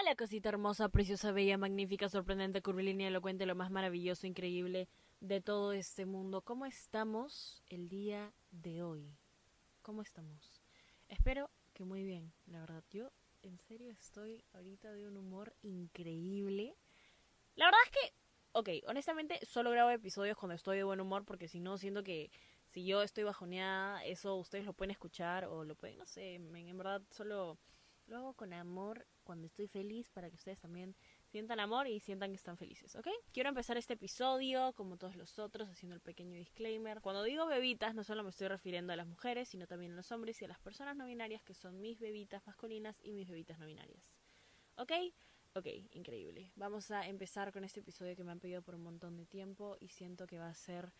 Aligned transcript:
Hola 0.00 0.16
cosita 0.16 0.48
hermosa, 0.48 0.88
preciosa, 0.88 1.30
bella, 1.30 1.58
magnífica, 1.58 2.08
sorprendente, 2.08 2.62
curvilínea, 2.62 3.08
elocuente, 3.08 3.44
lo 3.44 3.54
más 3.54 3.70
maravilloso, 3.70 4.26
increíble 4.26 4.88
de 5.20 5.42
todo 5.42 5.72
este 5.72 6.06
mundo. 6.06 6.40
¿Cómo 6.40 6.64
estamos 6.64 7.62
el 7.68 7.90
día 7.90 8.32
de 8.50 8.82
hoy? 8.82 9.14
¿Cómo 9.82 10.00
estamos? 10.00 10.62
Espero 11.08 11.50
que 11.74 11.84
muy 11.84 12.02
bien, 12.02 12.32
la 12.46 12.60
verdad. 12.60 12.82
Yo 12.90 13.10
en 13.42 13.58
serio 13.58 13.90
estoy 13.90 14.42
ahorita 14.54 14.90
de 14.94 15.06
un 15.06 15.18
humor 15.18 15.54
increíble. 15.60 16.74
La 17.54 17.66
verdad 17.66 17.80
es 17.84 17.90
que, 17.90 18.14
ok, 18.52 18.88
honestamente 18.88 19.38
solo 19.44 19.70
grabo 19.70 19.90
episodios 19.90 20.38
cuando 20.38 20.54
estoy 20.54 20.78
de 20.78 20.84
buen 20.84 21.00
humor 21.00 21.26
porque 21.26 21.46
si 21.46 21.60
no 21.60 21.76
siento 21.76 22.02
que 22.02 22.30
si 22.70 22.86
yo 22.86 23.02
estoy 23.02 23.24
bajoneada, 23.24 24.02
eso 24.06 24.36
ustedes 24.36 24.64
lo 24.64 24.72
pueden 24.72 24.92
escuchar 24.92 25.44
o 25.44 25.62
lo 25.62 25.74
pueden, 25.74 25.98
no 25.98 26.06
sé, 26.06 26.36
en 26.36 26.78
verdad 26.78 27.02
solo 27.10 27.58
lo 28.10 28.18
hago 28.18 28.34
con 28.34 28.52
amor 28.52 29.06
cuando 29.22 29.46
estoy 29.46 29.68
feliz 29.68 30.10
para 30.10 30.28
que 30.28 30.34
ustedes 30.34 30.58
también 30.58 30.96
sientan 31.26 31.60
amor 31.60 31.86
y 31.86 32.00
sientan 32.00 32.30
que 32.30 32.36
están 32.36 32.56
felices, 32.56 32.96
¿ok? 32.96 33.06
Quiero 33.32 33.48
empezar 33.48 33.76
este 33.76 33.94
episodio, 33.94 34.72
como 34.74 34.96
todos 34.96 35.14
los 35.14 35.38
otros, 35.38 35.68
haciendo 35.68 35.94
el 35.94 36.00
pequeño 36.00 36.36
disclaimer. 36.36 37.00
Cuando 37.00 37.22
digo 37.22 37.46
bebitas, 37.46 37.94
no 37.94 38.02
solo 38.02 38.24
me 38.24 38.30
estoy 38.30 38.48
refiriendo 38.48 38.92
a 38.92 38.96
las 38.96 39.06
mujeres, 39.06 39.48
sino 39.48 39.66
también 39.66 39.92
a 39.92 39.96
los 39.96 40.10
hombres 40.10 40.42
y 40.42 40.44
a 40.44 40.48
las 40.48 40.58
personas 40.58 40.96
no 40.96 41.06
binarias, 41.06 41.42
que 41.44 41.54
son 41.54 41.80
mis 41.80 42.00
bebitas 42.00 42.44
masculinas 42.46 43.00
y 43.02 43.12
mis 43.12 43.28
bebitas 43.28 43.58
no 43.58 43.66
binarias. 43.66 44.12
¿Ok? 44.76 44.92
Ok, 45.54 45.66
increíble. 45.92 46.52
Vamos 46.56 46.90
a 46.90 47.06
empezar 47.06 47.52
con 47.52 47.64
este 47.64 47.80
episodio 47.80 48.16
que 48.16 48.24
me 48.24 48.32
han 48.32 48.40
pedido 48.40 48.62
por 48.62 48.74
un 48.74 48.82
montón 48.82 49.16
de 49.16 49.26
tiempo 49.26 49.76
y 49.80 49.88
siento 49.88 50.26
que 50.26 50.38
va 50.38 50.48
a 50.48 50.54
ser 50.54 50.92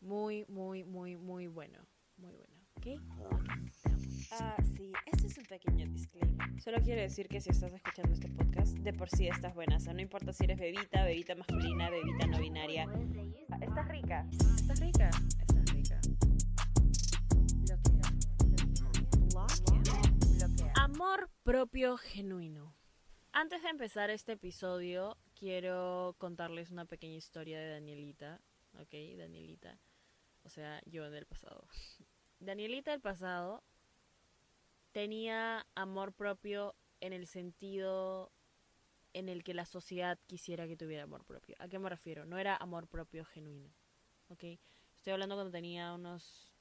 muy, 0.00 0.44
muy, 0.48 0.84
muy, 0.84 1.16
muy 1.16 1.46
bueno. 1.46 1.86
Muy 2.16 2.34
bueno. 2.34 2.56
¿Ok? 2.74 3.91
Ah, 4.30 4.56
sí, 4.76 4.92
este 5.06 5.26
es 5.26 5.38
un 5.38 5.44
pequeño 5.44 5.86
disclaimer. 5.86 6.60
Solo 6.60 6.78
quiero 6.82 7.00
decir 7.00 7.28
que 7.28 7.40
si 7.40 7.50
estás 7.50 7.72
escuchando 7.72 8.12
este 8.12 8.28
podcast, 8.28 8.72
de 8.78 8.92
por 8.92 9.10
sí 9.10 9.28
estás 9.28 9.54
buena. 9.54 9.76
O 9.76 9.80
sea, 9.80 9.92
no 9.94 10.00
importa 10.00 10.32
si 10.32 10.44
eres 10.44 10.58
bebita, 10.58 11.04
bebita 11.04 11.34
masculina, 11.34 11.90
bebita 11.90 12.26
no 12.26 12.38
binaria. 12.38 12.88
Estás 13.60 13.88
rica. 13.88 14.26
¿Estás 14.56 14.80
rica? 14.80 15.10
Estás 15.38 15.72
rica. 15.72 16.00
Amor 20.76 21.30
propio 21.42 21.96
genuino. 21.96 22.74
Antes 23.32 23.62
de 23.62 23.70
empezar 23.70 24.10
este 24.10 24.32
episodio, 24.32 25.16
quiero 25.34 26.14
contarles 26.18 26.70
una 26.70 26.84
pequeña 26.84 27.16
historia 27.16 27.58
de 27.58 27.70
Danielita. 27.70 28.40
¿Ok? 28.78 28.94
Danielita. 29.18 29.78
O 30.44 30.48
sea, 30.48 30.80
yo 30.86 31.06
en 31.06 31.14
el 31.14 31.26
pasado. 31.26 31.66
Danielita 32.40 32.90
del 32.90 33.00
pasado 33.00 33.62
tenía 34.92 35.66
amor 35.74 36.12
propio 36.12 36.74
en 37.00 37.12
el 37.12 37.26
sentido 37.26 38.30
en 39.12 39.28
el 39.28 39.44
que 39.44 39.54
la 39.54 39.66
sociedad 39.66 40.18
quisiera 40.26 40.66
que 40.66 40.76
tuviera 40.76 41.02
amor 41.02 41.24
propio. 41.24 41.56
¿A 41.58 41.68
qué 41.68 41.78
me 41.78 41.88
refiero? 41.88 42.24
No 42.24 42.38
era 42.38 42.56
amor 42.56 42.86
propio 42.86 43.24
genuino. 43.24 43.70
¿Ok? 44.28 44.44
Estoy 44.96 45.12
hablando 45.12 45.34
cuando 45.34 45.50
tenía 45.50 45.92
unos 45.92 46.54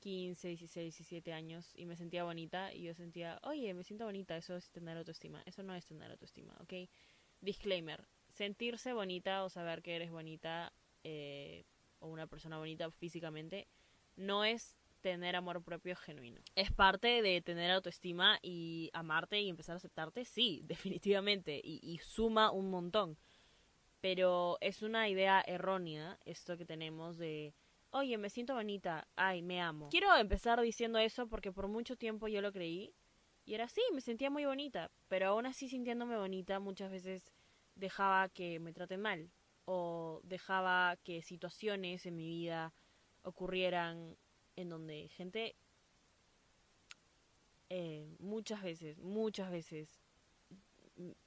15, 0.00 0.48
16, 0.48 0.96
17 0.96 1.32
años 1.32 1.72
y 1.74 1.86
me 1.86 1.96
sentía 1.96 2.24
bonita 2.24 2.72
y 2.72 2.82
yo 2.82 2.94
sentía, 2.94 3.38
oye, 3.44 3.72
me 3.74 3.84
siento 3.84 4.04
bonita, 4.04 4.36
eso 4.36 4.56
es 4.56 4.70
tener 4.70 4.96
autoestima. 4.96 5.42
Eso 5.46 5.62
no 5.62 5.74
es 5.74 5.86
tener 5.86 6.10
autoestima, 6.10 6.54
¿ok? 6.60 6.90
Disclaimer, 7.40 8.06
sentirse 8.30 8.92
bonita 8.92 9.44
o 9.44 9.50
saber 9.50 9.82
que 9.82 9.96
eres 9.96 10.10
bonita 10.10 10.72
eh, 11.04 11.64
o 12.00 12.08
una 12.08 12.26
persona 12.26 12.58
bonita 12.58 12.90
físicamente 12.90 13.68
no 14.16 14.44
es 14.44 14.76
tener 15.00 15.36
amor 15.36 15.62
propio 15.62 15.96
genuino. 15.96 16.40
¿Es 16.54 16.70
parte 16.72 17.22
de 17.22 17.40
tener 17.40 17.70
autoestima 17.70 18.38
y 18.42 18.90
amarte 18.92 19.40
y 19.40 19.48
empezar 19.48 19.74
a 19.74 19.76
aceptarte? 19.76 20.24
Sí, 20.24 20.62
definitivamente. 20.64 21.60
Y, 21.62 21.98
suma 22.02 22.50
un 22.50 22.70
montón. 22.70 23.18
Pero 24.00 24.56
es 24.60 24.82
una 24.82 25.08
idea 25.08 25.42
errónea 25.46 26.18
esto 26.24 26.56
que 26.56 26.64
tenemos 26.64 27.18
de, 27.18 27.54
oye, 27.90 28.16
me 28.16 28.30
siento 28.30 28.54
bonita, 28.54 29.06
ay, 29.16 29.42
me 29.42 29.60
amo. 29.60 29.90
Quiero 29.90 30.14
empezar 30.16 30.60
diciendo 30.60 30.98
eso 30.98 31.26
porque 31.28 31.52
por 31.52 31.68
mucho 31.68 31.96
tiempo 31.96 32.26
yo 32.28 32.40
lo 32.40 32.52
creí. 32.52 32.94
Y 33.44 33.54
era 33.54 33.64
así, 33.64 33.82
me 33.92 34.00
sentía 34.00 34.30
muy 34.30 34.46
bonita. 34.46 34.90
Pero 35.08 35.28
aún 35.28 35.46
así 35.46 35.68
sintiéndome 35.68 36.16
bonita 36.16 36.60
muchas 36.60 36.90
veces 36.90 37.30
dejaba 37.74 38.28
que 38.30 38.58
me 38.58 38.72
traten 38.72 39.02
mal. 39.02 39.30
O 39.66 40.20
dejaba 40.24 40.96
que 41.04 41.22
situaciones 41.22 42.06
en 42.06 42.16
mi 42.16 42.26
vida 42.26 42.72
ocurrieran 43.22 44.16
en 44.60 44.68
donde 44.68 45.08
gente 45.08 45.56
eh, 47.68 48.16
muchas 48.18 48.62
veces, 48.62 48.98
muchas 48.98 49.50
veces 49.50 50.00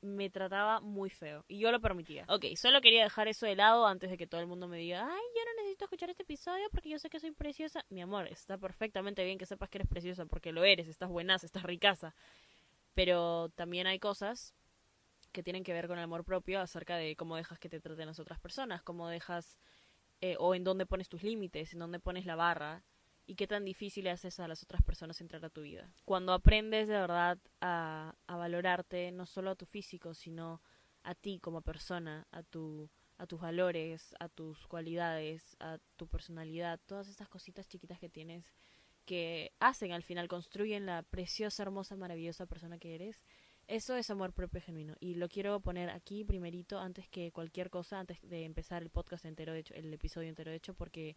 me 0.02 0.30
trataba 0.30 0.80
muy 0.82 1.10
feo 1.10 1.46
y 1.48 1.60
yo 1.60 1.72
lo 1.72 1.80
permitía. 1.80 2.26
Ok, 2.28 2.46
solo 2.56 2.82
quería 2.82 3.04
dejar 3.04 3.28
eso 3.28 3.46
de 3.46 3.56
lado 3.56 3.88
antes 3.88 4.10
de 4.10 4.18
que 4.18 4.28
todo 4.28 4.42
el 4.42 4.48
mundo 4.48 4.68
me 4.68 4.78
diga, 4.78 5.02
ay, 5.02 5.22
yo 5.36 5.46
no 5.46 5.62
necesito 5.62 5.86
escuchar 5.86 6.10
este 6.10 6.24
episodio 6.24 6.66
porque 6.72 6.90
yo 6.90 7.00
sé 7.00 7.10
que 7.10 7.20
soy 7.20 7.32
preciosa. 7.32 7.86
Mi 7.90 8.02
amor, 8.02 8.28
está 8.28 8.58
perfectamente 8.58 9.24
bien 9.24 9.38
que 9.38 9.46
sepas 9.46 9.70
que 9.70 9.80
eres 9.80 9.88
preciosa 9.88 10.26
porque 10.26 10.52
lo 10.52 10.64
eres, 10.64 10.88
estás 10.88 11.10
buenaza, 11.10 11.46
estás 11.46 11.64
ricaza. 11.64 12.14
Pero 12.94 13.50
también 13.56 13.88
hay 13.88 14.00
cosas 14.00 14.54
que 15.32 15.42
tienen 15.42 15.64
que 15.64 15.74
ver 15.74 15.88
con 15.88 15.98
el 15.98 16.04
amor 16.04 16.24
propio 16.24 16.62
acerca 16.62 16.96
de 16.96 17.16
cómo 17.16 17.36
dejas 17.36 17.58
que 17.58 17.70
te 17.70 17.80
traten 17.80 18.06
las 18.06 18.20
otras 18.20 18.40
personas, 18.40 18.84
cómo 18.84 19.08
dejas 19.08 19.58
eh, 20.22 20.36
o 20.40 20.54
en 20.54 20.64
dónde 20.64 20.86
pones 20.86 21.10
tus 21.10 21.24
límites, 21.24 21.74
en 21.74 21.80
dónde 21.80 22.00
pones 22.00 22.26
la 22.26 22.36
barra 22.36 22.84
y 23.26 23.36
qué 23.36 23.48
tan 23.48 23.66
difícil 23.66 24.08
haces 24.08 24.40
a 24.40 24.48
las 24.48 24.64
otras 24.64 24.82
personas 24.82 25.22
entrar 25.22 25.44
a 25.46 25.50
tu 25.50 25.62
vida. 25.62 25.92
Cuando 26.06 26.34
aprendes 26.34 26.88
de 26.88 26.96
verdad 26.96 27.38
a, 27.62 28.16
a 28.28 28.36
valorarte 28.36 29.12
no 29.12 29.26
solo 29.26 29.52
a 29.52 29.56
tu 29.56 29.66
físico, 29.66 30.14
sino 30.14 30.62
a 31.04 31.16
ti 31.16 31.40
como 31.40 31.62
persona, 31.62 32.28
a 32.32 32.44
tu 32.44 32.90
a 33.18 33.28
tus 33.28 33.40
valores, 33.40 34.16
a 34.20 34.28
tus 34.28 34.68
cualidades, 34.68 35.56
a 35.60 35.78
tu 35.96 36.08
personalidad, 36.08 36.80
todas 36.86 37.08
estas 37.08 37.30
cositas 37.30 37.68
chiquitas 37.68 38.00
que 38.00 38.10
tienes 38.10 38.54
que 39.06 39.52
hacen 39.60 39.92
al 39.92 40.04
final, 40.04 40.28
construyen 40.28 40.86
la 40.86 41.04
preciosa, 41.04 41.64
hermosa, 41.64 41.96
maravillosa 41.96 42.46
persona 42.46 42.78
que 42.78 42.96
eres. 42.96 43.22
Eso 43.68 43.96
es 43.96 44.10
amor 44.10 44.34
propio 44.34 44.62
genuino. 44.62 44.96
Y 45.00 45.16
lo 45.16 45.30
quiero 45.30 45.60
poner 45.60 45.90
aquí 45.90 46.24
primerito, 46.24 46.80
antes 46.80 47.08
que 47.10 47.32
cualquier 47.32 47.70
cosa, 47.70 48.00
antes 48.00 48.22
de 48.22 48.46
empezar 48.46 48.82
el 48.82 48.90
podcast 48.90 49.26
entero, 49.26 49.54
de 49.54 49.60
hecho, 49.60 49.74
el 49.74 49.94
episodio 49.94 50.30
entero, 50.30 50.52
de 50.52 50.58
hecho, 50.58 50.74
porque 50.74 51.16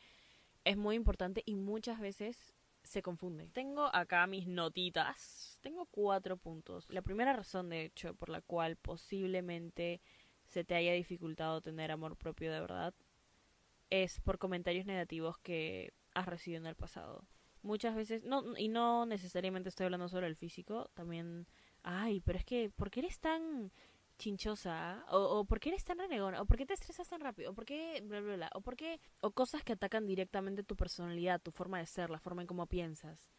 es 0.66 0.77
muy 0.77 0.97
importante 0.97 1.43
y 1.47 1.54
muchas 1.54 2.00
veces 2.00 2.53
se 2.82 3.00
confunde. 3.00 3.49
Tengo 3.49 3.87
acá 3.94 4.27
mis 4.27 4.49
notitas. 4.49 5.59
Tengo 5.62 5.87
cuatro 5.87 6.37
puntos. 6.37 6.91
La 6.91 7.03
primera 7.03 7.32
razón, 7.32 7.69
de 7.69 7.84
hecho, 7.84 8.15
por 8.15 8.28
la 8.28 8.41
cual 8.41 8.77
posiblemente 8.77 10.00
se 10.44 10.65
te 10.65 10.75
haya 10.75 10.93
dificultado 10.93 11.60
tener 11.60 11.93
amor 11.93 12.16
propio 12.16 12.53
de 12.53 12.60
verdad, 12.60 12.94
es 13.91 14.21
por 14.21 14.38
comentarios 14.38 14.87
negativos 14.87 15.38
que 15.38 15.93
has 16.15 16.27
recibido 16.27 16.60
en 16.60 16.66
el 16.66 16.75
pasado. 16.75 17.25
Muchas 17.62 17.94
veces, 17.94 18.25
no, 18.25 18.56
y 18.56 18.69
no 18.69 19.06
necesariamente 19.06 19.69
estoy 19.69 19.84
hablando 19.84 20.09
sobre 20.09 20.27
el 20.27 20.37
físico, 20.37 20.91
también, 20.94 21.47
ay, 21.84 22.21
pero 22.21 22.38
es 22.38 22.44
que, 22.44 22.71
¿por 22.71 22.91
qué 22.91 23.00
eres 23.00 23.21
tan 23.21 23.71
chinchosa 24.19 25.04
o, 25.10 25.19
o 25.19 25.44
por 25.44 25.60
qué 25.60 25.71
eres 25.71 25.84
tan 25.84 25.99
renegona 25.99 26.41
o 26.41 26.47
por 26.47 26.56
qué 26.56 26.66
te 26.66 26.75
estresas 26.75 27.09
tan 27.09 27.21
rápido 27.21 27.50
o 27.50 27.54
por 27.54 27.65
qué 27.65 28.00
bla 28.03 28.21
bla 28.21 28.37
bla 28.37 28.50
o 28.54 28.60
por 28.60 28.77
qué 28.77 29.00
o 29.21 29.31
cosas 29.32 29.62
que 29.62 29.75
atacan 29.75 30.06
directamente 30.06 30.62
tu 30.62 30.77
personalidad, 30.77 31.41
tu 31.41 31.50
forma 31.50 31.78
de 31.78 31.87
ser, 31.87 32.10
la 32.10 32.19
forma 32.21 32.43
en 32.43 32.49
cómo 32.49 32.66
piensas. 32.66 33.31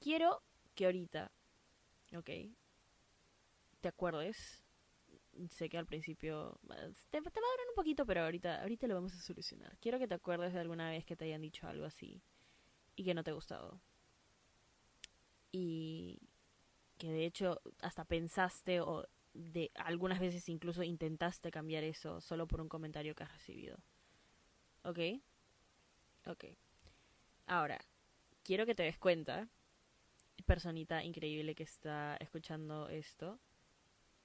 Quiero 0.00 0.42
que 0.74 0.86
ahorita, 0.86 1.32
¿ok? 2.16 2.30
Te 3.80 3.88
acuerdes. 3.88 4.62
Sé 5.50 5.68
que 5.68 5.76
al 5.76 5.84
principio 5.84 6.58
te, 7.10 7.20
te 7.20 7.20
va 7.20 7.28
a 7.28 7.52
durar 7.52 7.68
un 7.68 7.74
poquito, 7.74 8.06
pero 8.06 8.22
ahorita, 8.22 8.62
ahorita 8.62 8.86
lo 8.86 8.94
vamos 8.94 9.12
a 9.12 9.20
solucionar. 9.20 9.76
Quiero 9.80 9.98
que 9.98 10.08
te 10.08 10.14
acuerdes 10.14 10.54
de 10.54 10.60
alguna 10.60 10.90
vez 10.90 11.04
que 11.04 11.14
te 11.14 11.26
hayan 11.26 11.42
dicho 11.42 11.66
algo 11.66 11.84
así 11.84 12.22
y 12.94 13.04
que 13.04 13.14
no 13.14 13.22
te 13.22 13.30
ha 13.30 13.34
gustado. 13.34 13.80
Y 15.52 16.18
que 16.98 17.12
de 17.12 17.26
hecho 17.26 17.60
hasta 17.82 18.04
pensaste 18.04 18.80
o 18.80 19.06
de 19.36 19.70
algunas 19.74 20.20
veces 20.20 20.48
incluso 20.48 20.82
intentaste 20.82 21.50
cambiar 21.50 21.84
eso 21.84 22.20
solo 22.20 22.46
por 22.46 22.60
un 22.60 22.68
comentario 22.68 23.14
que 23.14 23.24
has 23.24 23.32
recibido. 23.32 23.78
¿Ok? 24.82 24.98
Ok. 26.26 26.44
Ahora, 27.46 27.78
quiero 28.42 28.66
que 28.66 28.74
te 28.74 28.82
des 28.82 28.98
cuenta, 28.98 29.48
personita 30.44 31.04
increíble 31.04 31.54
que 31.54 31.62
está 31.62 32.16
escuchando 32.16 32.88
esto, 32.88 33.38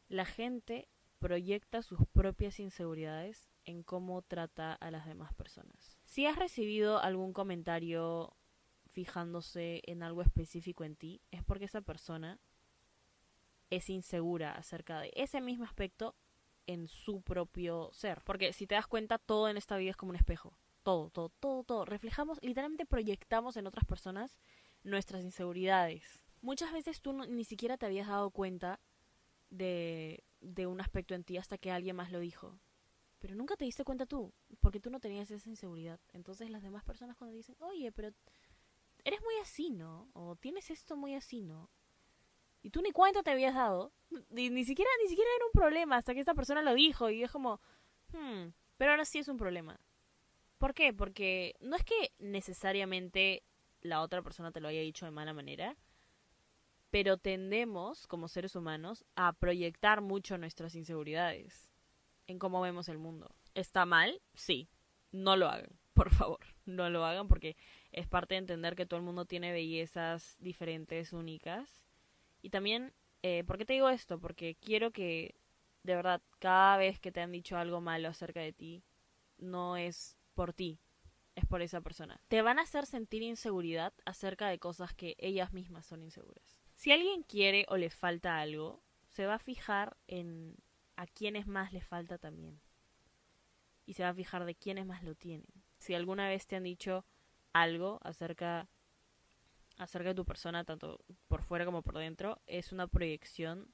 la 0.08 0.25
gente 0.25 0.88
proyecta 1.19 1.84
sus 1.84 2.00
propias 2.12 2.60
inseguridades 2.60 3.50
en 3.66 3.84
cómo 3.84 4.22
trata 4.24 4.74
a 4.74 4.92
las 4.92 5.06
demás 5.06 5.34
personas. 5.34 6.00
Si 6.06 6.25
has 6.25 6.36
recibido 6.38 7.00
algún 7.00 7.31
comentario 7.31 8.36
fijándose 8.90 9.81
en 9.86 10.04
algo 10.04 10.22
específico 10.22 10.84
en 10.84 10.96
ti, 10.96 11.22
es 11.31 11.44
porque 11.44 11.66
esa 11.66 11.81
persona 11.81 12.40
es 13.71 13.89
insegura 13.89 14.51
acerca 14.51 15.00
de 15.00 15.12
ese 15.15 15.41
mismo 15.41 15.65
aspecto 15.65 16.15
en 16.68 16.88
su 16.88 17.21
propio 17.21 17.89
ser. 17.94 18.21
Porque 18.23 18.53
si 18.53 18.68
te 18.68 18.75
das 18.75 18.85
cuenta, 18.85 19.18
todo 19.18 19.50
en 19.50 19.57
esta 19.57 19.77
vida 19.77 19.91
es 19.91 19.97
como 19.97 20.12
un 20.12 20.18
espejo. 20.18 20.53
Todo, 20.83 21.09
todo, 21.09 21.29
todo, 21.29 21.63
todo. 21.63 21.85
Reflejamos, 21.85 22.38
literalmente 22.44 22.85
proyectamos 22.85 23.57
en 23.57 23.65
otras 23.65 23.85
personas 23.85 24.38
nuestras 24.83 25.23
inseguridades. 25.23 26.21
Muchas 26.41 26.71
veces 26.73 27.01
tú 27.01 27.13
ni 27.13 27.44
siquiera 27.45 27.77
te 27.77 27.85
habías 27.85 28.07
dado 28.07 28.29
cuenta 28.31 28.79
de, 29.50 30.23
de 30.41 30.68
un 30.68 30.81
aspecto 30.81 31.15
en 31.15 31.23
ti 31.23 31.38
hasta 31.38 31.57
que 31.57 31.71
alguien 31.71 31.95
más 31.95 32.12
lo 32.12 32.19
dijo. 32.19 32.59
Pero 33.19 33.35
nunca 33.35 33.56
te 33.56 33.65
diste 33.65 33.83
cuenta 33.83 34.07
tú, 34.07 34.33
porque 34.59 34.79
tú 34.79 34.89
no 34.89 35.00
tenías 35.00 35.29
esa 35.29 35.50
inseguridad. 35.50 36.00
Entonces 36.12 36.50
las 36.50 36.63
demás 36.63 36.83
personas 36.83 37.15
cuando 37.15 37.35
dicen, 37.35 37.56
oye, 37.59 37.91
pero 37.91 38.09
eres 39.03 39.21
muy 39.21 39.35
así, 39.41 39.69
¿no? 39.69 40.09
O 40.13 40.35
tienes 40.35 40.71
esto 40.71 40.97
muy 40.97 41.13
así, 41.13 41.44
¿no? 41.44 41.69
Y 42.62 42.69
tú 42.69 42.81
ni 42.81 42.92
cuenta 42.92 43.24
te 43.24 43.31
habías 43.31 43.56
dado. 43.56 43.92
Ni, 44.30 44.50
ni 44.50 44.66
siquiera 44.66 44.90
ni 45.02 45.10
siquiera 45.10 45.30
era 45.36 45.46
un 45.46 45.52
problema 45.52 45.98
hasta 45.98 46.13
que 46.13 46.19
esta 46.19 46.34
persona 46.34 46.62
lo 46.62 46.74
dijo 46.74 47.10
y 47.10 47.24
es 47.24 47.31
como, 47.31 47.62
hmm, 48.13 48.50
pero 48.78 48.92
ahora 48.92 49.06
sí 49.06 49.19
es 49.19 49.28
un 49.28 49.38
problema. 49.38 49.80
¿Por 50.58 50.74
qué? 50.74 50.94
Porque 50.94 51.56
no 51.60 51.75
es 51.75 51.84
que 51.84 52.12
necesariamente 52.19 53.44
la 53.81 54.02
otra 54.02 54.22
persona 54.22 54.52
te 54.52 54.60
lo 54.60 54.68
haya 54.68 54.81
dicho 54.81 55.06
de 55.06 55.12
mala 55.12 55.34
manera, 55.34 55.75
pero 56.92 57.18
tendemos, 57.18 58.06
como 58.06 58.28
seres 58.28 58.56
humanos, 58.56 59.06
a 59.16 59.34
proyectar 59.34 60.02
mucho 60.02 60.38
nuestras 60.38 60.75
inseguridades 60.75 61.72
en 62.28 62.38
cómo 62.38 62.62
vemos 62.62 62.90
el 62.90 62.98
mundo. 62.98 63.34
¿Está 63.56 63.86
mal? 63.86 64.22
Sí. 64.34 64.69
No 65.12 65.36
lo 65.36 65.48
hagan, 65.48 65.80
por 65.94 66.14
favor. 66.14 66.40
No 66.66 66.90
lo 66.90 67.06
hagan 67.06 67.28
porque 67.28 67.57
es 67.92 68.07
parte 68.07 68.36
de 68.36 68.40
entender 68.40 68.75
que 68.75 68.86
todo 68.86 69.00
el 69.00 69.06
mundo 69.06 69.25
tiene 69.25 69.52
bellezas 69.52 70.38
diferentes, 70.40 71.12
únicas. 71.12 71.81
Y 72.42 72.50
también, 72.50 72.94
eh, 73.24 73.44
¿por 73.46 73.58
qué 73.58 73.66
te 73.66 73.74
digo 73.74 73.90
esto? 73.90 74.20
Porque 74.20 74.56
quiero 74.56 74.92
que, 74.92 75.36
de 75.84 75.96
verdad, 75.96 76.22
cada 76.40 76.78
vez 76.78 77.00
que 77.00 77.12
te 77.12 77.22
han 77.22 77.32
dicho 77.32 77.58
algo 77.58 77.82
malo 77.82 78.10
acerca 78.10 78.40
de 78.40 78.54
ti, 78.54 78.84
no 79.38 79.78
es 79.78 80.18
por 80.34 80.54
ti, 80.54 80.80
es 81.36 81.46
por 81.46 81.62
esa 81.62 81.82
persona. 81.82 82.22
Te 82.28 82.42
van 82.42 82.60
a 82.60 82.64
hacer 82.64 82.86
sentir 82.86 83.22
inseguridad 83.22 83.94
acerca 84.06 84.48
de 84.48 84.60
cosas 84.60 84.94
que 84.94 85.16
ellas 85.20 85.54
mismas 85.54 85.86
son 85.86 86.04
inseguras. 86.04 86.62
Si 86.76 86.92
alguien 86.92 87.24
quiere 87.24 87.66
o 87.70 87.78
le 87.78 87.90
falta 87.90 88.40
algo, 88.40 88.82
se 89.08 89.26
va 89.26 89.36
a 89.36 89.40
fijar 89.40 89.98
en 90.08 90.56
a 90.96 91.08
quienes 91.08 91.48
más 91.48 91.74
le 91.74 91.82
falta 91.82 92.18
también. 92.18 92.62
Y 93.86 93.94
se 93.94 94.04
va 94.04 94.10
a 94.10 94.14
fijar 94.14 94.46
de 94.46 94.56
quiénes 94.56 94.86
más 94.86 95.04
lo 95.04 95.16
tienen. 95.16 95.48
Si 95.80 95.96
alguna 95.96 96.28
vez 96.28 96.48
te 96.48 96.56
han 96.56 96.64
dicho 96.64 97.06
algo 97.54 98.00
acerca 98.04 98.70
acerca 99.81 100.10
de 100.10 100.16
tu 100.16 100.25
persona, 100.25 100.63
tanto 100.63 101.00
por 101.28 101.42
fuera 101.42 101.66
como 101.66 101.81
por 101.81 101.98
dentro, 101.98 102.39
es 102.45 102.72
una 102.72 102.88
proyección 102.88 103.68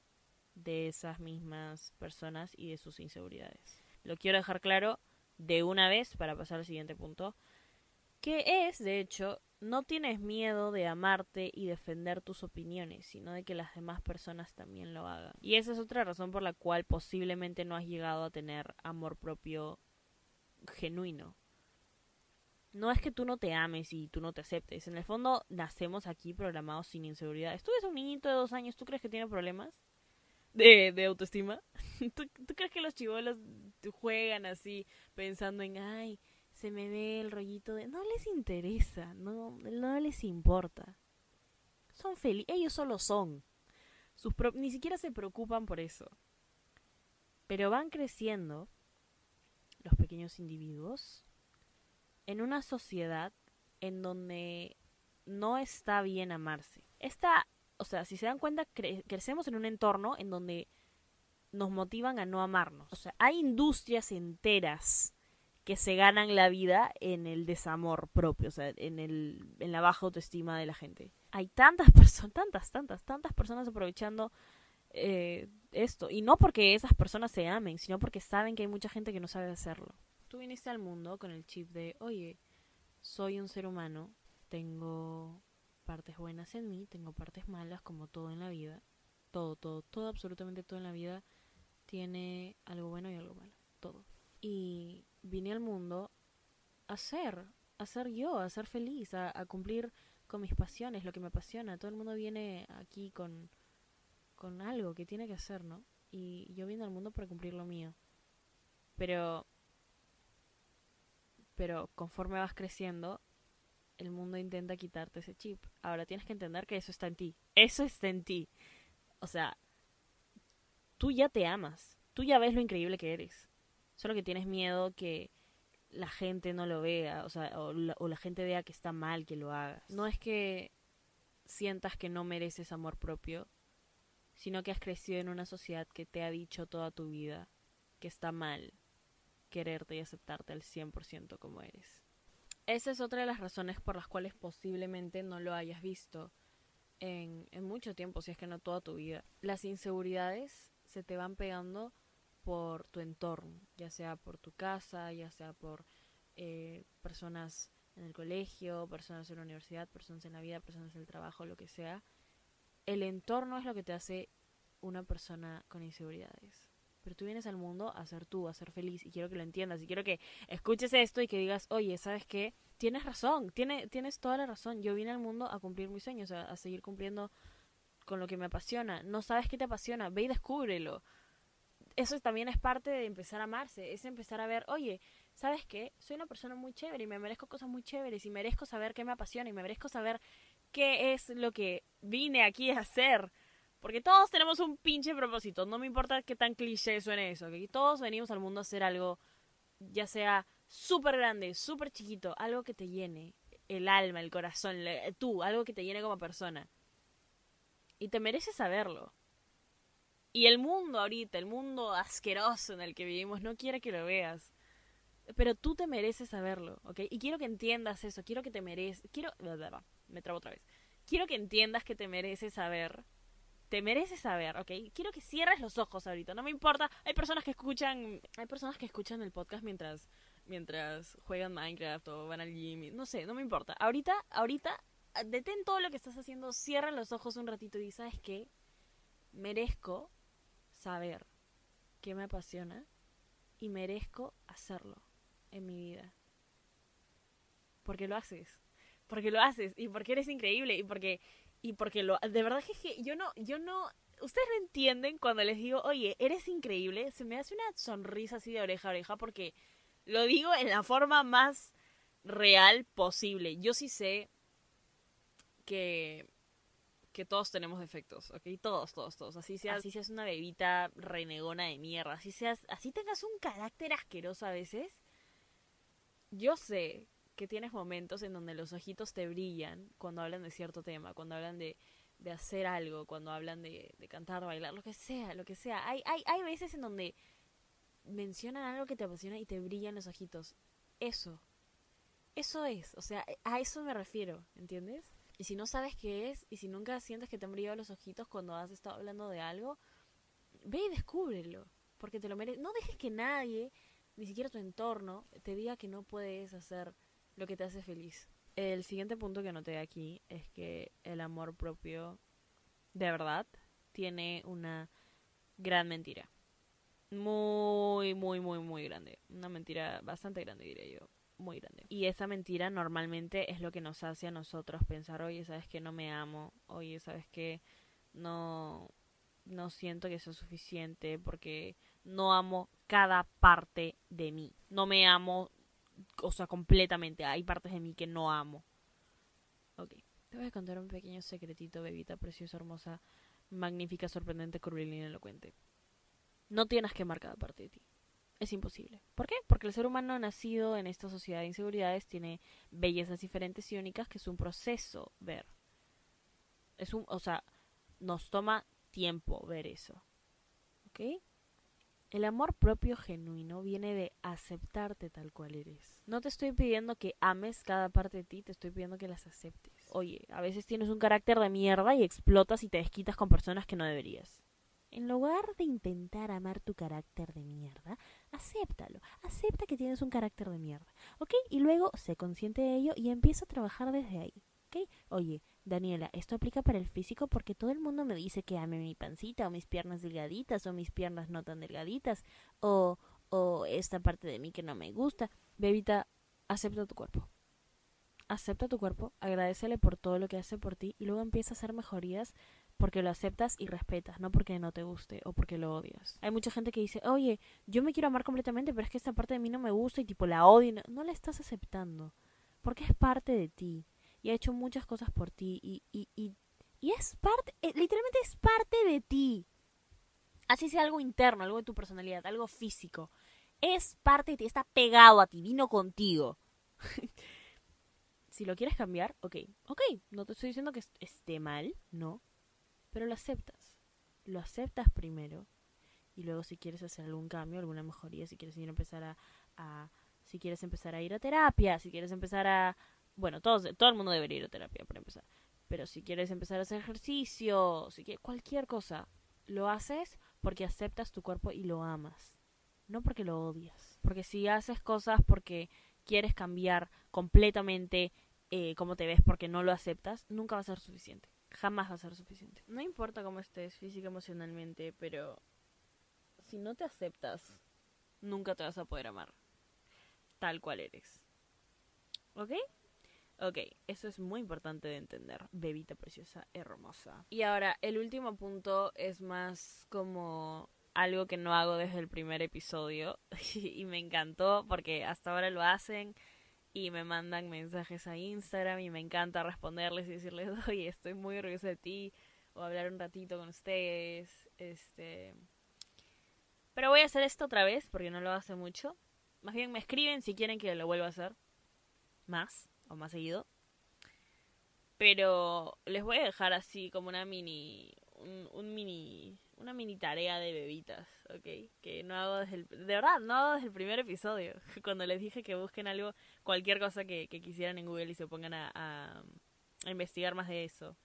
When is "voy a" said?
340.36-340.50, 496.90-497.04, 506.02-506.24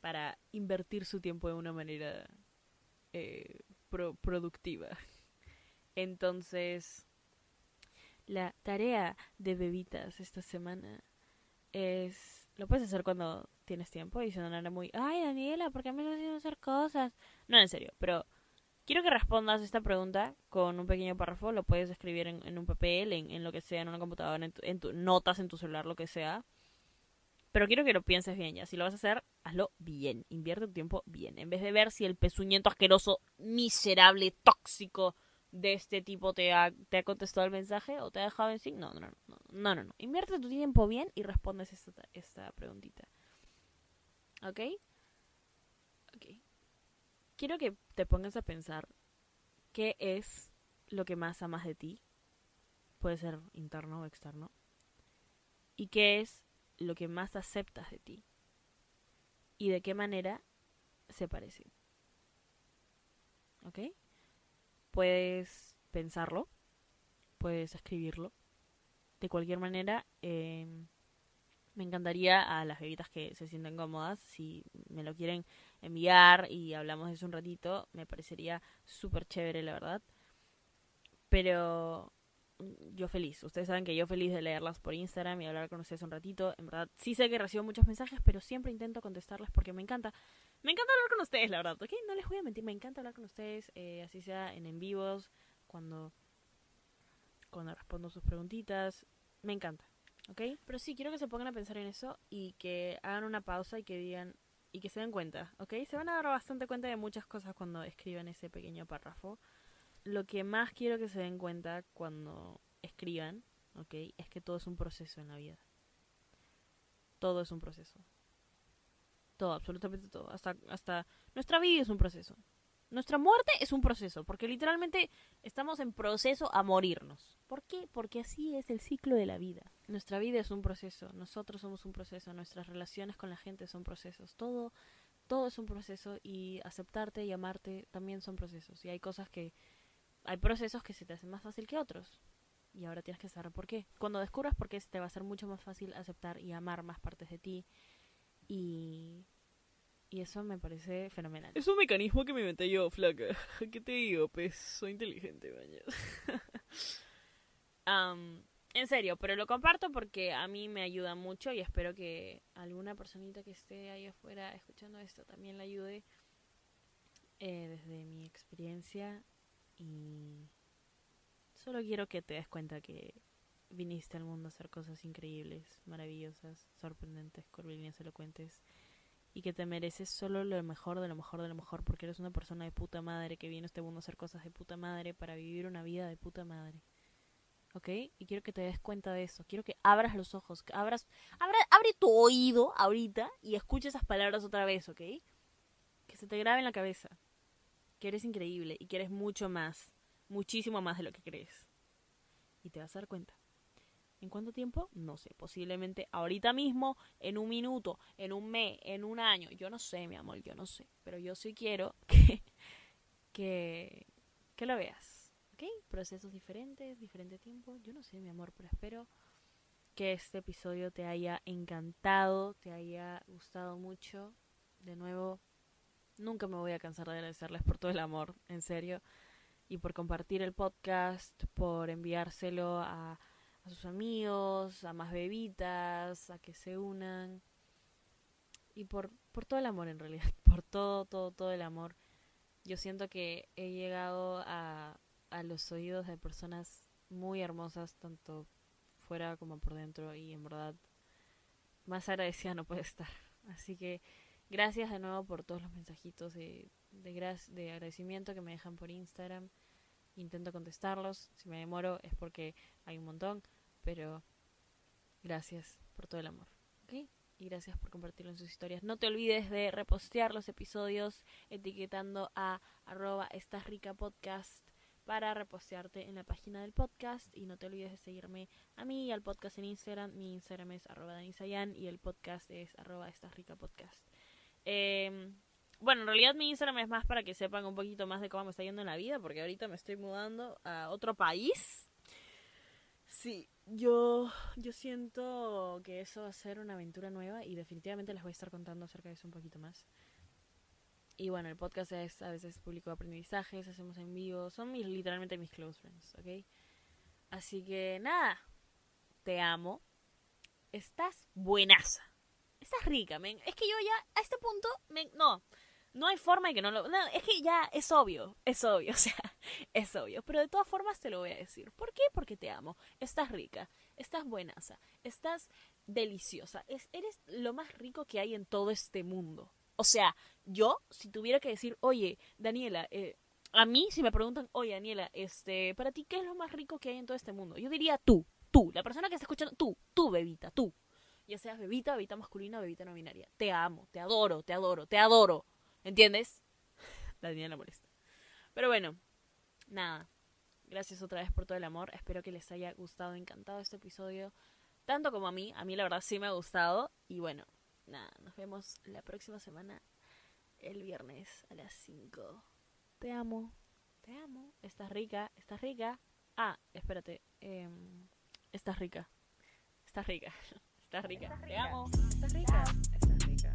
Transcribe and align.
para 0.00 0.38
invertir 0.52 1.04
su 1.04 1.20
tiempo 1.20 1.48
de 1.48 1.54
una 1.54 1.72
manera 1.72 2.26
eh, 3.12 3.60
productiva. 4.22 4.88
Entonces, 5.94 7.06
la 8.26 8.54
tarea 8.62 9.16
de 9.38 9.54
bebitas 9.54 10.18
esta 10.20 10.40
semana 10.40 11.04
es... 11.72 12.48
Lo 12.56 12.68
puedes 12.68 12.84
hacer 12.84 13.02
cuando 13.02 13.48
tienes 13.64 13.90
tiempo 13.90 14.22
y 14.22 14.30
no 14.30 14.70
muy... 14.70 14.90
Ay, 14.92 15.22
Daniela, 15.22 15.70
¿por 15.70 15.82
qué 15.82 15.92
me 15.92 16.02
estás 16.02 16.16
haciendo 16.16 16.36
hacer 16.36 16.58
cosas? 16.58 17.12
No, 17.48 17.58
en 17.58 17.68
serio, 17.68 17.92
pero 17.98 18.26
quiero 18.84 19.02
que 19.02 19.10
respondas 19.10 19.62
esta 19.62 19.80
pregunta 19.80 20.34
con 20.48 20.78
un 20.78 20.86
pequeño 20.86 21.16
párrafo. 21.16 21.50
Lo 21.52 21.62
puedes 21.62 21.90
escribir 21.90 22.26
en, 22.26 22.58
un 22.58 22.66
papel, 22.66 23.12
en, 23.12 23.42
lo 23.42 23.52
que 23.52 23.60
sea, 23.60 23.82
en 23.82 23.88
una 23.88 23.98
computadora, 23.98 24.44
en, 24.44 24.52
en 24.62 24.80
tu, 24.80 24.92
notas, 24.92 25.38
en 25.38 25.48
tu 25.48 25.56
celular, 25.56 25.86
lo 25.86 25.96
que 25.96 26.06
sea. 26.06 26.44
Pero 27.52 27.66
quiero 27.66 27.84
que 27.84 27.92
lo 27.92 28.02
pienses 28.02 28.36
bien 28.36 28.54
ya. 28.54 28.66
Si 28.66 28.76
lo 28.76 28.84
vas 28.84 28.94
a 28.94 28.96
hacer, 28.96 29.24
hazlo 29.44 29.70
bien. 29.78 30.24
Invierte 30.30 30.66
tu 30.66 30.72
tiempo 30.72 31.02
bien. 31.06 31.38
En 31.38 31.50
vez 31.50 31.60
de 31.60 31.70
ver 31.70 31.90
si 31.90 32.04
el 32.04 32.16
pezuñento 32.16 32.70
asqueroso, 32.70 33.20
miserable, 33.38 34.34
tóxico 34.42 35.14
de 35.50 35.74
este 35.74 36.00
tipo 36.00 36.32
te 36.32 36.52
ha, 36.54 36.72
te 36.88 36.96
ha 36.96 37.02
contestado 37.02 37.44
el 37.44 37.52
mensaje 37.52 38.00
o 38.00 38.10
te 38.10 38.20
ha 38.20 38.24
dejado 38.24 38.50
en 38.50 38.58
sí. 38.58 38.72
No, 38.72 38.92
no, 38.94 39.00
no, 39.00 39.12
no, 39.52 39.74
no, 39.74 39.84
no. 39.84 39.94
Invierte 39.98 40.38
tu 40.38 40.48
tiempo 40.48 40.86
bien 40.86 41.10
y 41.14 41.22
respondes 41.22 41.72
esta, 41.72 42.02
esta 42.14 42.52
preguntita. 42.52 43.06
¿Ok? 44.42 44.60
Ok. 46.16 46.26
Quiero 47.36 47.58
que 47.58 47.76
te 47.94 48.06
pongas 48.06 48.36
a 48.36 48.42
pensar 48.42 48.88
qué 49.72 49.96
es 49.98 50.50
lo 50.88 51.04
que 51.04 51.16
más 51.16 51.42
amas 51.42 51.64
de 51.64 51.74
ti. 51.74 52.00
Puede 52.98 53.18
ser 53.18 53.40
interno 53.52 54.00
o 54.00 54.06
externo. 54.06 54.50
Y 55.76 55.88
qué 55.88 56.20
es 56.20 56.44
lo 56.78 56.94
que 56.94 57.08
más 57.08 57.36
aceptas 57.36 57.90
de 57.90 57.98
ti 57.98 58.24
y 59.58 59.68
de 59.68 59.82
qué 59.82 59.94
manera 59.94 60.42
se 61.08 61.28
parece. 61.28 61.72
¿Ok? 63.64 63.78
Puedes 64.90 65.76
pensarlo, 65.90 66.48
puedes 67.38 67.74
escribirlo. 67.74 68.32
De 69.22 69.28
cualquier 69.28 69.60
manera, 69.60 70.04
em, 70.20 70.88
me 71.76 71.84
encantaría 71.84 72.42
a 72.42 72.64
las 72.64 72.80
bebitas 72.80 73.08
que 73.08 73.36
se 73.36 73.46
sienten 73.46 73.76
cómodas, 73.76 74.18
si 74.18 74.64
me 74.88 75.04
lo 75.04 75.14
quieren 75.14 75.46
enviar 75.80 76.50
y 76.50 76.74
hablamos 76.74 77.06
de 77.06 77.14
eso 77.14 77.26
un 77.26 77.30
ratito, 77.30 77.88
me 77.92 78.04
parecería 78.04 78.60
súper 78.84 79.24
chévere, 79.26 79.62
la 79.62 79.74
verdad. 79.74 80.02
Pero 81.28 82.12
yo 82.94 83.06
feliz. 83.06 83.44
Ustedes 83.44 83.68
saben 83.68 83.84
que 83.84 83.94
yo 83.94 84.08
feliz 84.08 84.32
de 84.32 84.42
leerlas 84.42 84.80
por 84.80 84.92
Instagram 84.92 85.40
y 85.40 85.46
hablar 85.46 85.68
con 85.68 85.80
ustedes 85.80 86.02
un 86.02 86.10
ratito. 86.10 86.52
En 86.58 86.66
verdad, 86.66 86.88
sí 86.96 87.14
sé 87.14 87.30
que 87.30 87.38
recibo 87.38 87.62
muchos 87.62 87.86
mensajes, 87.86 88.18
pero 88.24 88.40
siempre 88.40 88.72
intento 88.72 89.00
contestarles 89.00 89.52
porque 89.52 89.72
me 89.72 89.82
encanta. 89.82 90.12
Me 90.62 90.72
encanta 90.72 90.92
hablar 90.94 91.10
con 91.10 91.20
ustedes, 91.20 91.48
la 91.48 91.58
verdad, 91.58 91.80
¿ok? 91.80 91.92
No 92.08 92.16
les 92.16 92.28
voy 92.28 92.38
a 92.38 92.42
mentir, 92.42 92.64
me 92.64 92.72
encanta 92.72 93.02
hablar 93.02 93.14
con 93.14 93.24
ustedes, 93.24 93.70
eh, 93.76 94.02
así 94.02 94.20
sea 94.20 94.52
en 94.52 94.66
en 94.66 94.80
vivos, 94.80 95.30
cuando, 95.68 96.12
cuando 97.52 97.72
respondo 97.76 98.10
sus 98.10 98.24
preguntitas. 98.24 99.06
Me 99.42 99.52
encanta, 99.52 99.84
¿ok? 100.28 100.40
Pero 100.64 100.78
sí, 100.80 100.96
quiero 100.96 101.12
que 101.12 101.18
se 101.18 101.28
pongan 101.28 101.46
a 101.46 101.52
pensar 101.52 101.76
en 101.76 101.86
eso 101.86 102.18
y 102.28 102.54
que 102.54 102.98
hagan 103.04 103.22
una 103.22 103.42
pausa 103.42 103.78
y 103.78 103.84
que 103.84 103.96
digan, 103.96 104.34
y 104.72 104.80
que 104.80 104.88
se 104.88 104.98
den 104.98 105.12
cuenta, 105.12 105.54
¿ok? 105.58 105.74
Se 105.86 105.96
van 105.96 106.08
a 106.08 106.14
dar 106.14 106.24
bastante 106.24 106.66
cuenta 106.66 106.88
de 106.88 106.96
muchas 106.96 107.26
cosas 107.26 107.54
cuando 107.54 107.84
escriban 107.84 108.26
ese 108.26 108.50
pequeño 108.50 108.86
párrafo 108.86 109.38
lo 110.04 110.24
que 110.24 110.44
más 110.44 110.72
quiero 110.72 110.98
que 110.98 111.08
se 111.08 111.20
den 111.20 111.38
cuenta 111.38 111.82
cuando 111.94 112.60
escriban, 112.82 113.44
¿ok? 113.76 113.94
Es 114.16 114.28
que 114.28 114.40
todo 114.40 114.56
es 114.56 114.66
un 114.66 114.76
proceso 114.76 115.20
en 115.20 115.28
la 115.28 115.36
vida. 115.36 115.58
Todo 117.18 117.42
es 117.42 117.52
un 117.52 117.60
proceso. 117.60 118.00
Todo, 119.36 119.52
absolutamente 119.52 120.08
todo. 120.08 120.30
Hasta, 120.30 120.56
hasta 120.68 121.06
nuestra 121.34 121.60
vida 121.60 121.82
es 121.82 121.88
un 121.88 121.98
proceso. 121.98 122.36
Nuestra 122.92 123.16
muerte 123.16 123.52
es 123.60 123.72
un 123.72 123.80
proceso, 123.80 124.22
porque 124.22 124.46
literalmente 124.46 125.10
estamos 125.42 125.80
en 125.80 125.94
proceso 125.94 126.54
a 126.54 126.62
morirnos. 126.62 127.38
¿Por 127.46 127.62
qué? 127.62 127.88
Porque 127.90 128.20
así 128.20 128.54
es 128.54 128.68
el 128.68 128.80
ciclo 128.80 129.16
de 129.16 129.24
la 129.24 129.38
vida. 129.38 129.72
Nuestra 129.88 130.18
vida 130.18 130.38
es 130.40 130.50
un 130.50 130.60
proceso, 130.60 131.10
nosotros 131.14 131.62
somos 131.62 131.86
un 131.86 131.94
proceso, 131.94 132.34
nuestras 132.34 132.66
relaciones 132.66 133.16
con 133.16 133.30
la 133.30 133.38
gente 133.38 133.66
son 133.66 133.82
procesos. 133.82 134.36
Todo, 134.36 134.74
todo 135.26 135.46
es 135.46 135.58
un 135.58 135.64
proceso 135.64 136.18
y 136.22 136.60
aceptarte 136.64 137.24
y 137.24 137.32
amarte 137.32 137.88
también 137.90 138.20
son 138.20 138.36
procesos. 138.36 138.84
Y 138.84 138.90
hay 138.90 139.00
cosas 139.00 139.30
que 139.30 139.54
hay 140.24 140.36
procesos 140.36 140.82
que 140.82 140.92
se 140.92 141.06
te 141.06 141.14
hacen 141.14 141.30
más 141.30 141.40
fácil 141.40 141.66
que 141.66 141.78
otros. 141.78 142.20
Y 142.74 142.84
ahora 142.84 143.00
tienes 143.00 143.18
que 143.18 143.30
saber 143.30 143.52
por 143.52 143.66
qué. 143.66 143.86
Cuando 143.98 144.20
descubras 144.20 144.54
por 144.54 144.68
qué, 144.68 144.78
te 144.80 145.00
va 145.00 145.06
a 145.06 145.08
ser 145.08 145.24
mucho 145.24 145.46
más 145.46 145.62
fácil 145.62 145.94
aceptar 145.94 146.38
y 146.42 146.52
amar 146.52 146.82
más 146.82 147.00
partes 147.00 147.30
de 147.30 147.38
ti. 147.38 147.64
Y, 148.48 149.24
y 150.12 150.20
eso 150.20 150.42
me 150.42 150.58
parece 150.58 151.08
fenomenal. 151.10 151.52
Es 151.54 151.66
un 151.68 151.76
mecanismo 151.76 152.24
que 152.24 152.32
me 152.32 152.40
inventé 152.40 152.68
yo, 152.68 152.90
flaca. 152.90 153.24
¿Qué 153.72 153.80
te 153.80 153.92
digo? 153.92 154.28
Pues 154.28 154.54
soy 154.54 154.92
inteligente, 154.92 155.50
bañas. 155.52 155.84
um, 157.86 158.42
en 158.74 158.86
serio, 158.86 159.16
pero 159.16 159.36
lo 159.36 159.46
comparto 159.46 159.90
porque 159.90 160.32
a 160.32 160.46
mí 160.48 160.68
me 160.68 160.82
ayuda 160.82 161.14
mucho 161.14 161.52
y 161.52 161.60
espero 161.60 161.94
que 161.94 162.42
alguna 162.54 162.94
personita 162.94 163.42
que 163.42 163.52
esté 163.52 163.90
ahí 163.90 164.06
afuera 164.06 164.54
escuchando 164.54 164.98
esto 164.98 165.24
también 165.24 165.56
le 165.56 165.64
ayude. 165.64 166.04
Eh, 167.44 167.66
desde 167.68 168.04
mi 168.04 168.24
experiencia 168.24 169.24
y 169.76 170.48
solo 171.54 171.80
quiero 171.80 172.06
que 172.06 172.22
te 172.22 172.34
des 172.34 172.46
cuenta 172.46 172.80
que 172.80 173.14
viniste 173.68 174.16
al 174.16 174.22
mundo 174.22 174.46
a 174.46 174.50
hacer 174.50 174.70
cosas 174.70 175.04
increíbles, 175.04 175.80
maravillosas, 175.84 176.68
sorprendentes, 176.80 177.48
curvilíneas, 177.48 177.98
elocuentes 178.00 178.62
y 179.34 179.42
que 179.42 179.52
te 179.52 179.66
mereces 179.66 180.10
solo 180.10 180.44
lo 180.44 180.62
mejor 180.62 181.00
de 181.00 181.08
lo 181.08 181.16
mejor 181.16 181.42
de 181.42 181.48
lo 181.48 181.54
mejor 181.54 181.84
porque 181.84 182.06
eres 182.06 182.20
una 182.20 182.30
persona 182.30 182.64
de 182.64 182.72
puta 182.72 183.00
madre 183.00 183.36
que 183.36 183.48
viene 183.48 183.64
a 183.64 183.66
este 183.66 183.82
mundo 183.82 183.98
a 183.98 184.00
hacer 184.00 184.16
cosas 184.16 184.44
de 184.44 184.50
puta 184.50 184.76
madre 184.76 185.14
para 185.14 185.34
vivir 185.34 185.66
una 185.66 185.82
vida 185.82 186.06
de 186.06 186.16
puta 186.16 186.44
madre. 186.44 186.82
¿Ok? 187.74 187.88
Y 188.18 188.26
quiero 188.26 188.42
que 188.42 188.52
te 188.52 188.60
des 188.60 188.78
cuenta 188.78 189.14
de 189.14 189.22
eso. 189.22 189.44
Quiero 189.48 189.64
que 189.64 189.78
abras 189.82 190.14
los 190.14 190.34
ojos, 190.34 190.62
que 190.62 190.74
abras, 190.74 191.06
abre 191.38 191.94
tu 191.98 192.10
oído 192.10 192.74
ahorita 192.76 193.30
y 193.40 193.54
escuche 193.54 193.88
esas 193.88 194.04
palabras 194.04 194.44
otra 194.44 194.66
vez, 194.66 194.90
¿ok? 194.90 195.00
Que 196.06 196.16
se 196.16 196.26
te 196.26 196.38
grabe 196.38 196.58
en 196.58 196.64
la 196.66 196.72
cabeza 196.72 197.18
que 198.02 198.08
eres 198.08 198.24
increíble 198.24 198.76
y 198.80 198.88
que 198.88 198.96
eres 198.96 199.10
mucho 199.10 199.48
más, 199.48 199.92
muchísimo 200.28 200.82
más 200.82 200.98
de 200.98 201.04
lo 201.04 201.12
que 201.12 201.22
crees. 201.22 201.64
Y 202.64 202.70
te 202.70 202.80
vas 202.80 202.94
a 202.96 202.98
dar 202.98 203.06
cuenta. 203.06 203.32
¿En 204.22 204.30
cuánto 204.30 204.52
tiempo? 204.52 204.88
No 204.94 205.18
sé, 205.18 205.34
posiblemente 205.36 206.08
ahorita 206.12 206.54
mismo, 206.54 206.96
en 207.20 207.36
un 207.36 207.48
minuto, 207.48 207.98
en 208.16 208.32
un 208.32 208.50
mes, 208.50 208.78
en 208.82 209.04
un 209.04 209.20
año. 209.20 209.50
Yo 209.50 209.68
no 209.68 209.78
sé, 209.78 210.06
mi 210.08 210.16
amor, 210.16 210.42
yo 210.42 210.54
no 210.54 210.64
sé. 210.64 210.86
Pero 211.02 211.18
yo 211.18 211.34
sí 211.34 211.52
quiero 211.52 211.94
que, 213.32 214.06
que, 214.56 214.66
lo 214.66 214.76
veas. 214.76 215.32
¿Ok? 215.52 215.64
Procesos 215.88 216.32
diferentes, 216.32 216.98
diferente 216.98 217.38
tiempo. 217.38 217.76
Yo 217.78 217.92
no 217.92 218.02
sé, 218.02 218.20
mi 218.20 218.30
amor, 218.30 218.52
pero 218.56 218.68
espero 218.72 219.08
que 219.94 220.12
este 220.12 220.38
episodio 220.38 220.90
te 220.90 221.04
haya 221.04 221.42
encantado, 221.44 222.54
te 222.54 222.72
haya 222.72 223.22
gustado 223.26 223.76
mucho. 223.76 224.32
De 224.78 224.96
nuevo, 224.96 225.40
Nunca 226.22 226.46
me 226.46 226.56
voy 226.56 226.72
a 226.72 226.78
cansar 226.78 227.06
de 227.08 227.14
agradecerles 227.14 227.62
por 227.62 227.78
todo 227.78 227.90
el 227.90 227.98
amor, 227.98 228.34
en 228.48 228.62
serio, 228.62 229.02
y 229.68 229.78
por 229.78 229.92
compartir 229.94 230.42
el 230.42 230.52
podcast, 230.52 231.32
por 231.54 231.90
enviárselo 231.90 232.80
a, 232.80 233.18
a 233.64 233.68
sus 233.68 233.84
amigos, 233.84 234.84
a 234.84 234.92
más 234.92 235.12
bebitas, 235.12 236.30
a 236.30 236.38
que 236.38 236.54
se 236.54 236.78
unan, 236.78 237.42
y 238.74 238.84
por, 238.84 239.10
por 239.32 239.44
todo 239.44 239.58
el 239.58 239.66
amor 239.66 239.88
en 239.88 239.98
realidad, 239.98 240.24
por 240.44 240.62
todo, 240.62 241.04
todo, 241.04 241.30
todo 241.30 241.52
el 241.52 241.62
amor. 241.62 241.96
Yo 242.64 242.76
siento 242.76 243.08
que 243.08 243.48
he 243.56 243.70
llegado 243.72 244.42
a, 244.46 244.98
a 245.30 245.42
los 245.42 245.70
oídos 245.72 246.06
de 246.06 246.16
personas 246.16 246.84
muy 247.08 247.40
hermosas, 247.40 247.96
tanto 247.96 248.46
fuera 249.00 249.36
como 249.36 249.58
por 249.58 249.74
dentro, 249.74 250.14
y 250.14 250.32
en 250.32 250.42
verdad, 250.44 250.74
más 251.86 252.08
agradecida 252.08 252.54
no 252.54 252.64
puede 252.64 252.82
estar. 252.82 253.08
Así 253.48 253.76
que 253.76 254.00
Gracias 254.52 254.90
de 254.90 254.98
nuevo 254.98 255.24
por 255.24 255.42
todos 255.42 255.62
los 255.62 255.72
mensajitos 255.72 256.34
de, 256.34 256.70
de, 256.90 257.38
de 257.48 257.72
agradecimiento 257.72 258.34
que 258.34 258.42
me 258.42 258.50
dejan 258.50 258.76
por 258.76 258.90
Instagram. 258.90 259.48
Intento 260.16 260.52
contestarlos. 260.52 261.30
Si 261.36 261.48
me 261.48 261.58
demoro 261.58 261.98
es 262.02 262.14
porque 262.14 262.54
hay 262.84 262.98
un 262.98 263.04
montón. 263.04 263.42
Pero 263.82 264.22
gracias 265.22 265.78
por 265.94 266.06
todo 266.06 266.20
el 266.20 266.26
amor. 266.26 266.46
¿Ok? 266.84 267.08
Y 267.38 267.46
gracias 267.46 267.76
por 267.78 267.90
compartirlo 267.90 268.30
en 268.30 268.38
sus 268.38 268.48
historias. 268.48 268.82
No 268.82 268.96
te 268.96 269.06
olvides 269.06 269.50
de 269.50 269.70
repostear 269.70 270.34
los 270.34 270.48
episodios 270.48 271.24
etiquetando 271.50 272.30
a 272.36 272.60
arroba 272.84 273.26
estás 273.32 273.66
rica 273.66 273.94
podcast 273.94 274.64
para 275.04 275.34
repostearte 275.34 276.08
en 276.08 276.14
la 276.14 276.22
página 276.22 276.62
del 276.62 276.72
podcast 276.72 277.36
y 277.36 277.46
no 277.46 277.56
te 277.56 277.66
olvides 277.66 277.90
de 277.90 277.96
seguirme 277.96 278.48
a 278.76 278.84
mí 278.84 279.06
y 279.06 279.12
al 279.12 279.22
podcast 279.22 279.58
en 279.58 279.64
Instagram. 279.64 280.16
Mi 280.16 280.34
Instagram 280.34 280.70
es 280.72 280.86
arroba 280.86 281.14
danisayan 281.14 281.74
y 281.74 281.88
el 281.88 281.98
podcast 281.98 282.48
es 282.50 282.78
arroba 282.78 283.08
estás 283.08 283.34
rica 283.34 283.56
podcast. 283.56 284.06
Eh, 284.64 285.32
bueno, 285.82 286.02
en 286.02 286.06
realidad 286.06 286.34
mi 286.34 286.48
Instagram 286.50 286.78
es 286.78 286.88
más 286.88 287.04
para 287.06 287.22
que 287.22 287.34
sepan 287.34 287.64
un 287.64 287.74
poquito 287.74 288.06
más 288.06 288.20
de 288.20 288.28
cómo 288.28 288.44
me 288.44 288.50
está 288.50 288.62
yendo 288.62 288.82
en 288.82 288.86
la 288.86 288.96
vida, 288.96 289.18
porque 289.18 289.40
ahorita 289.40 289.68
me 289.68 289.76
estoy 289.76 289.96
mudando 289.96 290.58
a 290.64 290.90
otro 290.90 291.14
país. 291.14 291.88
Sí, 293.06 293.50
yo, 293.66 294.30
yo 294.56 294.72
siento 294.72 295.80
que 295.84 296.00
eso 296.00 296.22
va 296.22 296.28
a 296.28 296.32
ser 296.32 296.58
una 296.60 296.74
aventura 296.74 297.10
nueva 297.10 297.44
y 297.44 297.56
definitivamente 297.56 298.14
les 298.14 298.22
voy 298.22 298.30
a 298.30 298.32
estar 298.32 298.50
contando 298.50 298.84
acerca 298.84 299.08
de 299.08 299.14
eso 299.14 299.26
un 299.26 299.32
poquito 299.32 299.58
más. 299.58 299.86
Y 301.16 301.28
bueno, 301.28 301.48
el 301.48 301.56
podcast 301.56 301.92
es 301.92 302.22
a 302.22 302.30
veces 302.30 302.58
público 302.58 302.90
de 302.90 302.94
aprendizajes, 302.94 303.68
hacemos 303.68 303.98
en 303.98 304.14
vivo, 304.14 304.50
son 304.50 304.72
mis, 304.72 304.86
literalmente 304.86 305.36
mis 305.36 305.50
close 305.50 305.78
friends, 305.78 306.14
¿ok? 306.14 306.44
Así 307.30 307.62
que 307.64 307.98
nada, 308.00 308.40
te 309.22 309.40
amo. 309.40 309.82
Estás 310.72 311.28
buenaza. 311.34 312.02
Estás 312.60 312.84
rica, 312.86 313.18
men. 313.18 313.38
Es 313.46 313.54
que 313.54 313.68
yo 313.68 313.74
ya, 313.84 314.20
a 314.20 314.22
este 314.22 314.38
punto, 314.38 314.68
men, 314.88 315.10
no, 315.14 315.42
no 315.94 316.06
hay 316.06 316.16
forma 316.16 316.48
de 316.48 316.54
que 316.54 316.62
no 316.62 316.70
lo... 316.70 316.88
No, 316.88 317.06
es 317.12 317.22
que 317.22 317.40
ya 317.42 317.68
es 317.72 317.90
obvio, 317.92 318.36
es 318.44 318.64
obvio, 318.64 318.92
o 318.92 318.96
sea, 318.96 319.16
es 319.72 319.94
obvio. 319.94 320.22
Pero 320.22 320.40
de 320.40 320.48
todas 320.48 320.66
formas 320.68 321.00
te 321.00 321.10
lo 321.10 321.20
voy 321.20 321.32
a 321.32 321.36
decir. 321.36 321.70
¿Por 321.72 321.92
qué? 321.92 322.02
Porque 322.12 322.36
te 322.36 322.50
amo. 322.50 322.76
Estás 323.00 323.30
rica, 323.30 323.70
estás 323.96 324.24
buenaza, 324.24 324.78
estás 325.02 325.50
deliciosa. 325.86 326.64
Es, 326.68 326.88
eres 326.92 327.20
lo 327.26 327.52
más 327.52 327.72
rico 327.78 328.04
que 328.04 328.20
hay 328.20 328.34
en 328.34 328.46
todo 328.46 328.70
este 328.70 329.02
mundo. 329.02 329.52
O 329.76 329.84
sea, 329.84 330.14
yo, 330.44 330.78
si 330.90 331.10
tuviera 331.10 331.40
que 331.40 331.48
decir, 331.48 331.76
oye, 331.80 332.18
Daniela, 332.36 332.86
eh, 332.90 333.16
a 333.52 333.66
mí, 333.66 333.88
si 333.90 334.02
me 334.02 334.12
preguntan, 334.12 334.48
oye, 334.52 334.72
Daniela, 334.72 335.10
este, 335.12 335.74
para 335.74 335.92
ti, 335.92 336.04
¿qué 336.08 336.18
es 336.18 336.24
lo 336.24 336.34
más 336.34 336.52
rico 336.52 336.78
que 336.78 336.90
hay 336.90 336.96
en 336.96 337.06
todo 337.06 337.16
este 337.16 337.32
mundo? 337.32 337.56
Yo 337.58 337.68
diría 337.68 337.98
tú, 337.98 338.24
tú, 338.50 338.70
la 338.74 338.82
persona 338.82 339.08
que 339.08 339.14
está 339.14 339.24
escuchando, 339.24 339.54
tú, 339.56 339.76
tú, 339.92 340.10
bebita, 340.10 340.50
tú. 340.50 340.72
Ya 341.26 341.38
seas 341.38 341.58
bebita, 341.58 341.92
bebita 341.92 342.16
masculina, 342.16 342.60
bebita 342.60 342.84
no 342.84 342.94
binaria. 342.94 343.28
Te 343.36 343.52
amo, 343.52 343.86
te 343.90 344.00
adoro, 344.00 344.42
te 344.42 344.52
adoro, 344.52 344.86
te 344.86 344.98
adoro. 344.98 345.46
¿Entiendes? 345.84 346.42
Daniela 347.20 347.56
molesta. 347.56 347.88
Pero 348.54 348.68
bueno, 348.68 348.96
nada. 349.68 350.08
Gracias 350.64 351.02
otra 351.02 351.20
vez 351.20 351.32
por 351.32 351.44
todo 351.44 351.58
el 351.58 351.64
amor. 351.64 351.90
Espero 351.94 352.22
que 352.22 352.32
les 352.32 352.50
haya 352.52 352.72
gustado, 352.72 353.14
encantado 353.14 353.60
este 353.60 353.76
episodio. 353.76 354.32
Tanto 354.84 355.12
como 355.12 355.28
a 355.28 355.32
mí. 355.32 355.52
A 355.56 355.64
mí 355.64 355.76
la 355.76 355.82
verdad 355.82 356.00
sí 356.02 356.18
me 356.18 356.26
ha 356.26 356.32
gustado. 356.32 356.90
Y 357.08 357.18
bueno, 357.18 357.44
nada. 357.86 358.10
Nos 358.20 358.34
vemos 358.36 358.80
la 358.84 359.02
próxima 359.02 359.38
semana. 359.38 359.82
El 360.58 360.82
viernes 360.82 361.44
a 361.50 361.54
las 361.54 361.72
5. 361.74 362.44
Te 362.98 363.12
amo. 363.12 363.52
Te 364.00 364.16
amo. 364.16 364.52
Estás 364.62 364.90
rica. 364.90 365.30
Estás 365.36 365.60
rica. 365.60 365.98
Ah, 366.36 366.58
espérate. 366.72 367.20
em, 367.40 368.08
estás 368.52 368.78
rica. 368.78 369.08
Estás 369.86 370.06
rica. 370.06 370.32
Estás 370.84 371.04
rica. 371.06 371.40
Te 371.46 371.56
amo. 371.56 371.90
Estás 372.10 372.32
rica. 372.34 372.64
Estás 372.92 373.26
rica. 373.26 373.54